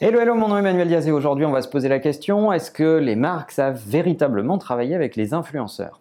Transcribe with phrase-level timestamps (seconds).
[0.00, 2.52] Hello, hello, mon nom est Emmanuel Diaz et aujourd'hui on va se poser la question,
[2.52, 6.00] est-ce que les marques savent véritablement travailler avec les influenceurs?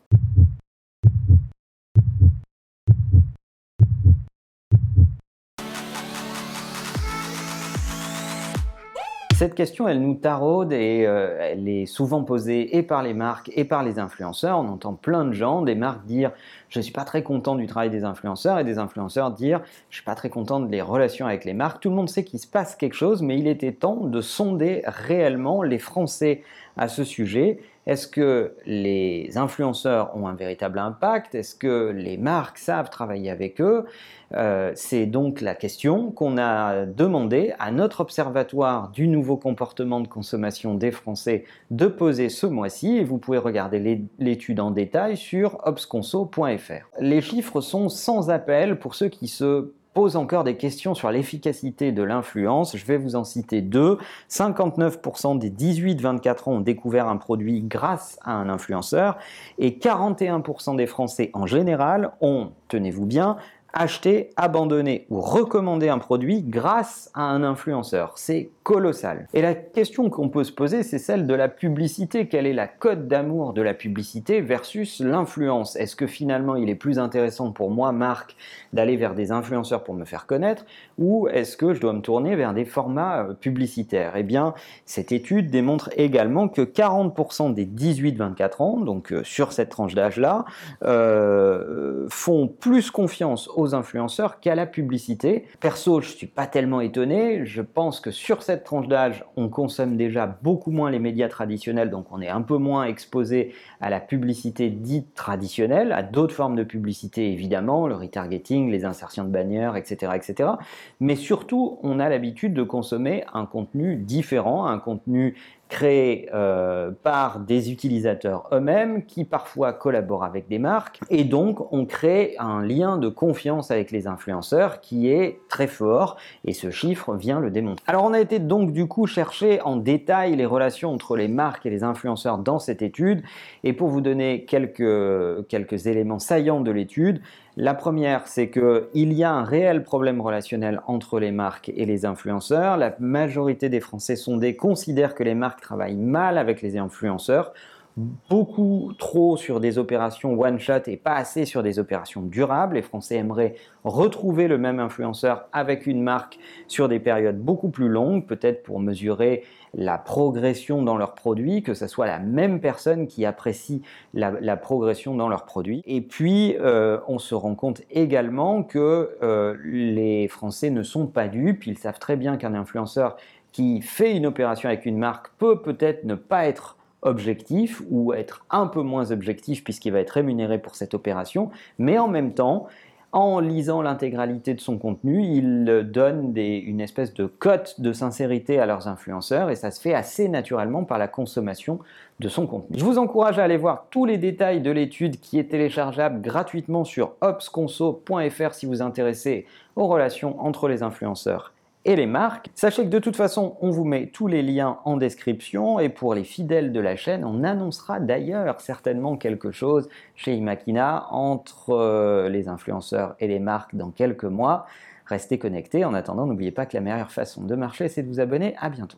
[9.44, 13.52] Cette question, elle nous taraude et euh, elle est souvent posée et par les marques
[13.54, 14.58] et par les influenceurs.
[14.58, 16.32] On entend plein de gens, des marques dire
[16.70, 19.96] je ne suis pas très content du travail des influenceurs et des influenceurs dire je
[19.96, 21.82] ne suis pas très content des relations avec les marques.
[21.82, 24.82] Tout le monde sait qu'il se passe quelque chose, mais il était temps de sonder
[24.86, 26.42] réellement les Français
[26.78, 27.60] à ce sujet.
[27.86, 31.36] Est-ce que les influenceurs ont un véritable impact?
[31.36, 33.86] Est-ce que les marques savent travailler avec eux?
[34.34, 40.08] Euh, C'est donc la question qu'on a demandé à notre observatoire du nouveau comportement de
[40.08, 42.98] consommation des Français de poser ce mois-ci.
[42.98, 46.88] Et vous pouvez regarder l'étude en détail sur obsconso.fr.
[47.00, 51.92] Les chiffres sont sans appel pour ceux qui se pose encore des questions sur l'efficacité
[51.92, 52.76] de l'influence.
[52.76, 53.98] Je vais vous en citer deux.
[54.30, 59.18] 59% des 18-24 ans ont découvert un produit grâce à un influenceur
[59.58, 63.38] et 41% des Français en général ont, tenez-vous bien,
[63.74, 68.14] acheter, abandonner ou recommander un produit grâce à un influenceur.
[68.16, 69.28] C'est colossal.
[69.34, 72.28] Et la question qu'on peut se poser, c'est celle de la publicité.
[72.28, 75.76] Quelle est la cote d'amour de la publicité versus l'influence?
[75.76, 78.36] Est-ce que finalement il est plus intéressant pour moi, Marc,
[78.72, 80.66] d'aller vers des influenceurs pour me faire connaître?
[80.98, 84.14] Ou est-ce que je dois me tourner vers des formats euh, publicitaires?
[84.16, 84.54] Eh bien,
[84.86, 90.46] cette étude démontre également que 40% des 18-24 ans, donc euh, sur cette tranche d'âge-là,
[90.84, 95.46] euh, font plus confiance aux influenceurs qu'à la publicité.
[95.60, 97.46] Perso, je suis pas tellement étonné.
[97.46, 101.90] Je pense que sur cette tranche d'âge, on consomme déjà beaucoup moins les médias traditionnels,
[101.90, 106.56] donc on est un peu moins exposé à la publicité dite traditionnelle, à d'autres formes
[106.56, 110.50] de publicité évidemment, le retargeting, les insertions de bannières, etc., etc.
[111.00, 115.36] Mais surtout, on a l'habitude de consommer un contenu différent, un contenu
[115.74, 121.88] créé euh, par des utilisateurs eux-mêmes qui parfois collaborent avec des marques et donc on
[121.88, 127.16] crée un lien de confiance avec les influenceurs qui est très fort et ce chiffre
[127.16, 127.84] vient le démontrer.
[127.88, 131.66] Alors on a été donc du coup chercher en détail les relations entre les marques
[131.66, 133.24] et les influenceurs dans cette étude
[133.64, 137.20] et pour vous donner quelques, quelques éléments saillants de l'étude,
[137.56, 142.04] la première, c'est qu'il y a un réel problème relationnel entre les marques et les
[142.04, 142.78] influenceurs.
[142.78, 147.54] La majorité des Français sondés considèrent que les marques travaillent mal avec les influenceurs
[147.98, 152.76] beaucoup trop sur des opérations one-shot et pas assez sur des opérations durables.
[152.76, 157.90] Les Français aimeraient retrouver le même influenceur avec une marque sur des périodes beaucoup plus
[157.90, 159.44] longues, peut-être pour mesurer
[159.76, 163.82] la progression dans leurs produits, que ce soit la même personne qui apprécie
[164.14, 165.82] la, progression dans leurs produits.
[165.86, 171.28] Et puis, euh, on se rend compte également que euh, les Français ne sont pas
[171.28, 173.18] dupes, ils savent très bien qu'un influenceur
[173.52, 178.46] qui fait une opération avec une marque peut peut-être ne pas être objectif ou être
[178.50, 182.68] un peu moins objectif puisqu'il va être rémunéré pour cette opération, mais en même temps,
[183.14, 188.66] en lisant l'intégralité de son contenu, il donne une espèce de cote de sincérité à
[188.66, 191.78] leurs influenceurs et ça se fait assez naturellement par la consommation
[192.20, 192.76] de son contenu.
[192.80, 196.86] Je vous encourage à aller voir tous les détails de l'étude qui est téléchargeable gratuitement
[196.86, 201.53] sur opsconso.fr si vous intéressez aux relations entre les influenceurs
[201.86, 202.50] et les marques.
[202.56, 206.14] Sachez que de toute façon, on vous met tous les liens en description et pour
[206.14, 212.30] les fidèles de la chaîne, on annoncera d'ailleurs certainement quelque chose chez Imakina entre euh,
[212.30, 214.66] les influenceurs et les marques dans quelques mois.
[215.06, 215.84] Restez connectés.
[215.84, 218.56] En attendant, n'oubliez pas que la meilleure façon de marcher, c'est de vous abonner.
[218.60, 218.98] À bientôt.